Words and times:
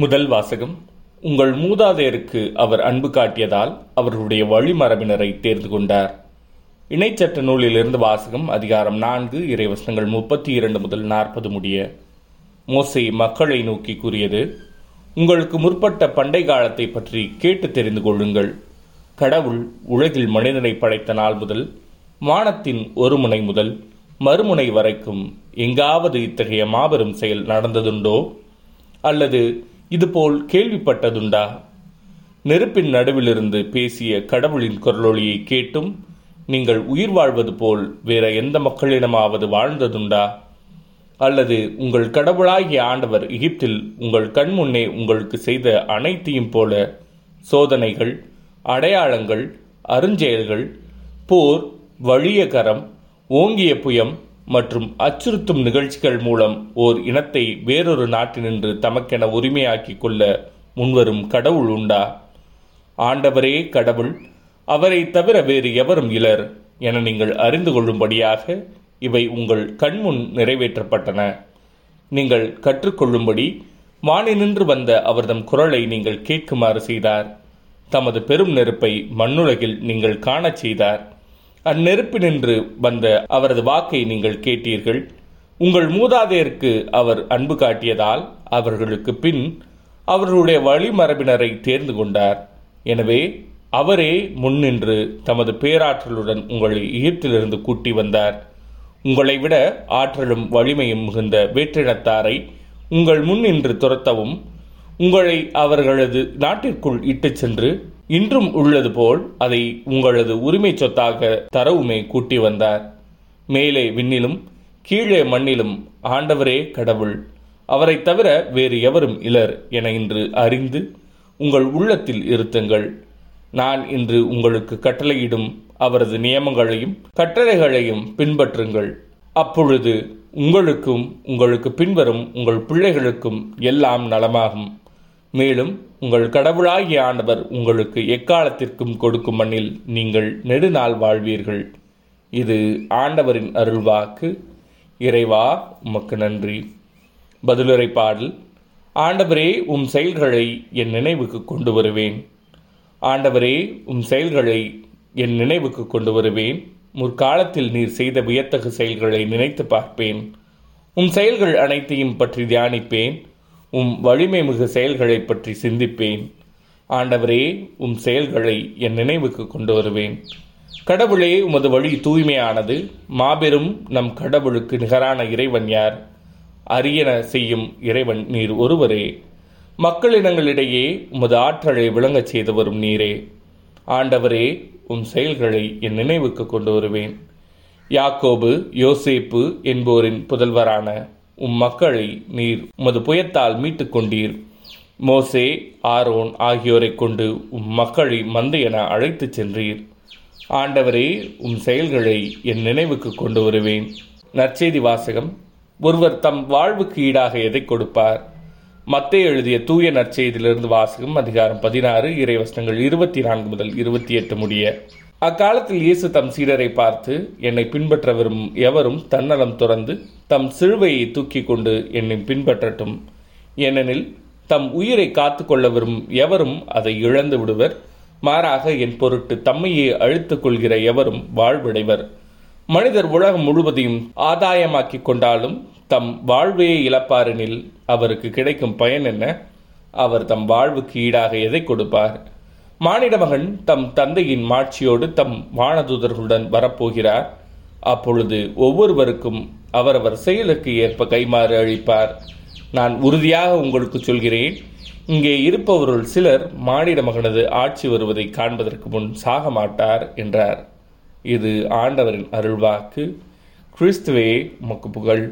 முதல் 0.00 0.26
வாசகம் 0.26 0.78
உங்கள் 1.20 1.54
மூதாதையருக்கு 1.54 2.52
அவர் 2.52 2.80
அன்பு 2.80 3.08
காட்டியதால் 3.08 3.78
அவர்களுடைய 3.94 4.44
வழிமரபினரை 4.44 5.40
தேர்ந்து 5.40 5.68
கொண்டார். 5.68 6.24
இணைச்சட்ட 6.88 7.40
நூலிலிருந்து 7.40 7.98
வாசகம் 7.98 8.48
அதிகாரம் 8.48 8.96
நான்கு 8.96 9.38
இறைவசனங்கள் 9.38 10.06
முப்பத்தி 10.06 10.52
இரண்டு 10.52 10.80
முதல் 10.80 11.00
நாற்பது 11.00 11.50
முடிய. 11.50 11.94
மோசே 12.66 13.10
மக்களை 13.10 13.62
நோக்கி 13.62 13.94
கூறியது 13.94 14.58
உங்களுக்கு 15.14 15.58
முற்பட்ட 15.58 16.10
பண்டை 16.10 16.44
காலத்தை 16.44 16.88
பற்றி 16.88 17.34
கேட்டு 17.38 17.70
தெரிந்து 17.70 18.02
கொள்ளுங்கள். 18.02 18.54
கடவுள் 19.14 19.68
உலகில் 19.84 20.26
மனிதனை 20.26 20.74
படைத்த 20.74 21.12
நாள் 21.12 21.34
முதல் 21.34 21.78
வானத்தின் 22.18 22.90
ஒரு 22.94 23.16
முனை 23.16 23.40
முதல் 23.40 23.84
மறுமுனை 24.20 24.72
வரைக்கும் 24.72 25.38
எங்காவது 25.54 26.22
இத்தகைய 26.22 26.66
மாபெரும் 26.66 27.12
செயல் 27.12 27.46
நடந்ததுண்டோ? 27.46 28.34
அல்லது 29.00 29.66
இதுபோல் 29.88 30.44
கேள்விப்பட்டதுண்டா? 30.52 31.60
நெருப்பின் 32.42 32.90
நடுவிலிருந்து 32.94 33.64
பேசிய 33.64 34.24
கடவுளின் 34.24 34.78
குரலொளியை 34.84 35.42
கேட்டும் 35.42 36.04
நீங்கள் 36.46 36.78
உயிர் 36.78 37.10
வாழ்வது 37.10 37.54
போல் 37.54 37.98
வேற 38.04 38.30
எந்த 38.32 38.58
மக்களிடமாவது 38.58 39.46
வாழ்ந்ததுண்டா? 39.46 40.30
அல்லது 41.16 41.74
உங்கள் 41.76 42.10
கடவுளாகிய 42.10 42.84
ஆண்டவர் 42.84 43.30
எகிப்தில் 43.30 43.94
உங்கள் 43.98 44.30
கண்முன்னே 44.30 44.86
உங்களுக்கு 44.86 45.38
செய்த 45.38 45.84
அனைத்தையும் 45.84 46.50
போல 46.50 47.00
சோதனைகள் 47.40 48.12
அடையாளங்கள் 48.62 49.60
அருஞ்செயல்கள் 49.88 50.64
போர் 51.26 51.62
வழிய 51.98 52.46
கரம் 52.46 52.82
ஓங்கிய 53.28 53.74
புயம் 53.74 54.12
மற்றும் 54.54 54.94
அச்சுறுத்தும் 54.98 55.62
நிகழ்ச்சிகள் 55.62 56.18
மூலம் 56.18 56.70
ஓர் 56.74 57.02
இனத்தை 57.04 57.54
வேறொரு 57.64 58.06
நாட்டினின்று 58.08 58.70
தமக்கென 58.84 59.26
உரிமையாக்கிக் 59.38 59.98
கொள்ள 59.98 60.50
முன்வரும் 60.76 61.26
கடவுள் 61.26 61.68
உண்டா? 61.68 62.20
ஆண்டவரே 62.98 63.68
கடவுள் 63.68 64.20
அவரை 64.64 65.10
தவிர 65.10 65.42
வேறு 65.42 65.74
எவரும் 65.74 66.10
இலர் 66.10 66.44
என 66.78 67.00
நீங்கள் 67.00 67.36
அறிந்து 67.36 67.72
கொள்ளும்படியாக 67.72 68.64
இவை 68.98 69.28
உங்கள் 69.28 69.76
கண்முன் 69.76 70.30
நிறைவேற்றப்பட்டன. 70.34 71.20
நீங்கள் 72.08 72.58
கற்றுக்கொள்ளும்படி 72.62 73.46
வானி 74.02 74.34
நின்று 74.34 74.64
வந்த 74.64 75.02
அவர்தம் 75.02 75.44
குரலை 75.44 75.86
நீங்கள் 75.86 76.22
கேட்குமாறு 76.22 76.76
செய்தார். 76.76 77.28
தமது 77.88 78.22
பெரும் 78.22 78.52
நெருப்பை 78.52 78.92
மண்ணுலகில் 79.18 79.78
நீங்கள் 79.80 80.18
காணச் 80.18 80.56
செய்தார். 80.56 81.17
அந்நெருப்பினின்று 81.70 82.54
வந்த 82.84 83.06
அவரது 83.36 83.62
வாக்கை 83.70 84.00
நீங்கள் 84.12 84.42
கேட்டீர்கள். 84.46 85.00
உங்கள் 85.60 85.88
மூதாதையருக்கு 85.96 86.72
அவர் 87.00 87.20
அன்பு 87.36 87.54
காட்டியதால் 87.54 88.22
அவர்களுக்கு 88.58 89.12
பின் 89.24 89.42
அவர்களுடைய 90.08 90.58
வழிமரபினரை 90.68 91.50
தேர்ந்து 91.60 91.94
கொண்டார். 91.94 92.38
எனவே 92.92 93.20
அவரே 93.80 94.12
முன்னின்று 94.42 94.98
தமது 95.24 95.52
பேராற்றலுடன் 95.62 96.42
உங்களை 96.52 96.82
ஈர்த்திலிருந்து 97.02 97.58
கூட்டி 97.66 97.90
வந்தார். 97.92 98.36
உங்களை 99.02 99.34
விட 99.38 99.56
ஆற்றலும் 99.98 100.44
வலிமையும் 100.54 101.04
மிகுந்த 101.08 101.36
வேற்றினத்தாரை 101.56 102.36
உங்கள் 102.96 103.20
முன்னின்று 103.28 103.72
துரத்தவும் 103.82 104.34
உங்களை 104.98 105.36
அவர்களது 105.62 106.20
நாட்டிற்குள் 106.44 106.98
இட்டுச் 107.12 107.40
சென்று 107.40 107.70
இன்றும் 108.08 108.52
உள்ளது 108.52 108.90
போல் 108.90 109.32
அதை 109.38 109.82
உங்களது 109.84 110.42
உரிமை 110.42 110.76
சொத்தாக 110.76 111.46
தரவுமே 111.56 112.06
கூட்டி 112.06 112.38
வந்தார். 112.38 112.94
மேலே 113.46 113.90
விண்ணிலும் 113.90 114.38
கீழே 114.82 115.22
மண்ணிலும் 115.22 115.74
ஆண்டவரே 116.02 116.70
கடவுள். 116.70 117.26
அவரை 117.66 118.02
தவிர 118.02 118.48
வேறு 118.52 118.80
எவரும் 118.80 119.22
இலர் 119.22 119.52
என 119.70 119.90
இன்று 119.90 120.30
அறிந்து 120.32 120.96
உங்கள் 121.36 121.62
உள்ளத்தில் 121.62 122.22
இருத்துங்கள். 122.36 122.86
நான் 123.50 123.88
இன்று 123.88 124.28
உங்களுக்கு 124.28 124.78
கட்டளையிடும் 124.82 125.54
அவரது 125.76 126.18
நியமங்களையும் 126.18 126.96
கட்டளைகளையும் 127.16 128.02
பின்பற்றுங்கள். 128.16 128.90
அப்பொழுது 129.32 130.20
உங்களுக்கும் 130.32 131.20
உங்களுக்கு 131.24 131.72
பின்வரும் 131.72 132.30
உங்கள் 132.34 132.64
பிள்ளைகளுக்கும் 132.68 133.40
எல்லாம் 133.58 134.10
நலமாகும். 134.12 134.68
மேலும் 135.30 135.72
உங்கள் 136.00 136.28
கடவுளாகிய 136.28 137.04
ஆண்டவர் 137.04 137.46
உங்களுக்கு 137.48 138.00
எக்காலத்திற்கும் 138.00 138.96
கொடுக்கும் 138.96 139.34
மண்ணில் 139.34 139.80
நீங்கள் 139.86 140.40
நெடுநாள் 140.42 140.96
வாழ்வீர்கள். 140.98 141.62
இது 142.30 142.86
ஆண்டவரின் 142.88 143.50
அருள்வாக்கு 143.52 144.28
இறைவா 144.98 145.76
உமக்கு 145.84 146.16
நன்றி. 146.16 146.58
பதிலுரை 147.46 147.88
பாடல் 147.92 148.30
ஆண்டவரே 148.96 149.50
உம் 149.64 149.84
செயல்களை 149.84 150.46
என் 150.72 150.90
நினைவுக்கு 150.90 151.44
கொண்டு 151.44 151.72
வருவேன். 151.72 152.16
ஆண்டவரே 153.02 153.82
உம் 153.84 154.02
செயல்களை 154.02 154.60
என் 155.14 155.34
நினைவுக்கு 155.34 155.86
கொண்டு 155.86 156.12
வருவேன். 156.12 156.58
முற்காலத்தில் 156.92 157.70
நீர் 157.70 157.96
செய்த 158.00 158.20
வியத்தகு 158.20 158.70
செயல்களை 158.70 159.24
நினைத்து 159.24 159.64
பார்ப்பேன். 159.64 160.20
உம் 160.94 161.08
செயல்கள் 161.08 161.56
அனைத்தையும் 161.56 162.16
பற்றி 162.16 162.44
தியானிப்பேன். 162.44 163.16
உம் 163.70 164.00
வலிமை 164.00 164.44
மிகு 164.44 164.68
செயல்களை 164.68 165.20
பற்றி 165.20 165.56
சிந்திப்பேன். 165.62 166.32
ஆண்டவரே 166.90 167.68
உம் 167.76 167.94
செயல்களை 167.94 168.74
என் 168.78 168.92
நினைவுக்கு 168.92 169.46
கொண்டு 169.46 169.74
வருவேன். 169.74 170.24
கடவுளே 170.84 171.40
உமது 171.40 171.70
வழி 171.70 171.94
தூய்மையானது. 171.94 172.90
மாபெரும் 173.06 173.86
நம் 173.88 174.14
கடவுளுக்கு 174.14 174.78
நிகரான 174.78 175.24
இறைவன் 175.24 175.68
யார்? 175.68 176.08
அரியன 176.70 177.20
செய்யும் 177.20 177.76
இறைவன் 177.82 178.26
நீர் 178.26 178.50
ஒருவரே. 178.50 179.22
மக்களினங்களிடையே 179.78 181.06
உமது 181.10 181.36
ஆற்றலை 181.36 181.90
விளங்கச் 181.90 182.26
செய்து 182.26 182.54
வரும் 182.54 182.82
நீரே. 182.82 183.28
ஆண்டவரே 183.86 184.70
உம் 184.86 185.04
செயல்களை 185.04 185.76
என் 185.80 185.94
நினைவுக்கு 185.94 186.46
கொண்டு 186.46 186.72
வருவேன். 186.72 187.18
யாக்கோபு 187.88 188.50
யோசேப்பு 188.72 189.60
என்போரின் 189.62 190.26
புதல்வரான 190.26 191.16
உம் 191.38 191.50
மக்களை 191.50 192.22
நீர் 192.28 192.66
உமது 192.76 192.98
புயத்தால் 192.98 193.58
மீட்டுக் 193.58 193.96
கொண்டீர் 193.96 194.40
மோசே 194.96 195.74
ஆரோன் 195.82 196.34
ஆகியோரை 196.36 196.94
கொண்டு 196.94 197.46
உம் 197.50 197.68
மக்களை 197.68 198.18
மந்தை 198.18 198.62
என 198.62 198.80
அழைத்துச் 198.82 199.40
சென்றீர். 199.40 199.86
ஆண்டவரே 200.50 201.34
உம் 201.38 201.56
செயல்களை 201.56 202.36
என் 202.42 202.62
நினைவுக்கு 202.62 203.14
கொண்டு 203.14 203.42
வருவேன். 203.42 203.94
நற்செய்தி 204.34 204.78
வாசகம். 204.78 205.36
ஒருவர் 205.80 206.18
தம் 206.18 206.46
வாழ்வுக்கு 206.46 207.02
ஈடாக 207.02 207.38
எதை 207.38 207.64
கொடுப்பார்? 207.64 208.32
மத்தே 208.86 209.20
எழுதிய 209.24 209.64
தூய 209.64 209.90
நற்செய்தியிலிருந்து 209.90 210.66
வாசகம் 210.66 211.16
அதிகாரம் 211.16 211.60
பதினாறு 211.60 212.08
இறைவசனங்கள் 212.08 212.78
இருபத்தி 212.78 213.20
நான்கு 213.20 213.48
முதல் 213.48 213.76
இருபத்தி 213.76 214.14
எட்டு 214.14 214.36
முடிய. 214.36 214.84
அக்காலத்தில் 215.26 215.80
இயேசு 215.80 216.10
தம் 216.10 216.28
சீடரை 216.28 216.66
பார்த்து 216.74 217.14
என்னை 217.40 217.64
பின்பற்ற 217.64 218.12
விரும்பும் 218.12 218.52
எவரும் 218.54 218.98
தன்னலம் 219.08 219.54
துறந்து 219.56 219.94
தம் 220.26 220.46
சிலுவையை 220.60 221.10
தூக்கி 221.10 221.40
கொண்டு 221.42 221.88
என்னை 221.92 222.16
பின்பற்றட்டும். 222.16 223.00
ஏனெனில் 223.56 224.04
தம் 224.46 224.72
உயிரை 224.72 225.10
காத்து 225.10 225.44
கொள்ள 225.44 225.68
விரும்பும் 225.68 226.06
எவரும் 226.08 226.68
அதை 226.68 227.00
இழந்து 227.00 227.38
விடுவர். 227.38 227.74
மாறாக 228.20 228.74
என் 228.84 228.96
பொருட்டு 228.96 229.40
தம்மையே 229.44 229.88
அழுத்துக் 229.96 230.42
கொள்கிற 230.42 230.76
எவரும் 230.90 231.20
வாழ்வடைவர். 231.36 232.06
மனிதர் 232.66 233.10
உலகம் 233.16 233.46
முழுவதையும் 233.50 234.00
ஆதாயமாக்கிக் 234.30 235.02
கொண்டாலும் 235.02 235.68
தம் 235.86 236.10
வாழ்வையே 236.24 236.78
இழப்பாரெனில் 236.88 237.58
அவருக்கு 237.86 238.30
கிடைக்கும் 238.30 238.76
பயன் 238.76 239.04
என்ன? 239.04 239.24
அவர் 239.90 240.24
தம் 240.24 240.44
வாழ்வுக்கு 240.44 241.00
ஈடாக 241.00 241.36
எதை 241.38 241.64
கொடுப்பார்? 241.64 242.18
மானிட 242.80 243.14
மகன் 243.16 243.46
தம் 243.64 243.84
தந்தையின் 243.92 244.44
மாட்சியோடு 244.50 245.06
தம் 245.12 245.46
வானதூதர்களுடன் 245.56 246.44
வரப்போகிறார். 246.54 247.24
அப்பொழுது 247.92 248.38
ஒவ்வொருவருக்கும் 248.66 249.40
அவரவர் 249.70 250.16
செயலுக்கு 250.16 250.72
ஏற்ப 250.84 251.04
கைமாறு 251.04 251.54
அளிப்பார். 251.62 252.12
நான் 252.72 252.94
உறுதியாக 253.00 253.56
உங்களுக்கு 253.56 253.98
சொல்கிறேன் 253.98 254.56
இங்கே 255.06 255.34
இருப்பவருள் 255.48 256.06
சிலர் 256.14 256.44
மானிட 256.68 257.02
மகனது 257.02 257.42
ஆட்சி 257.62 257.88
வருவதை 257.88 258.30
காண்பதற்கு 258.38 258.88
முன் 258.88 259.10
சாக 259.24 259.50
மாட்டார் 259.50 260.14
என்றார். 260.14 260.68
இது 261.22 261.52
ஆண்டவரின் 261.82 262.28
அருள்வாக்கு. 262.40 263.04
கிறிஸ்துவே 263.78 264.30
மக்கு 264.60 264.90
புகழ். 264.90 265.26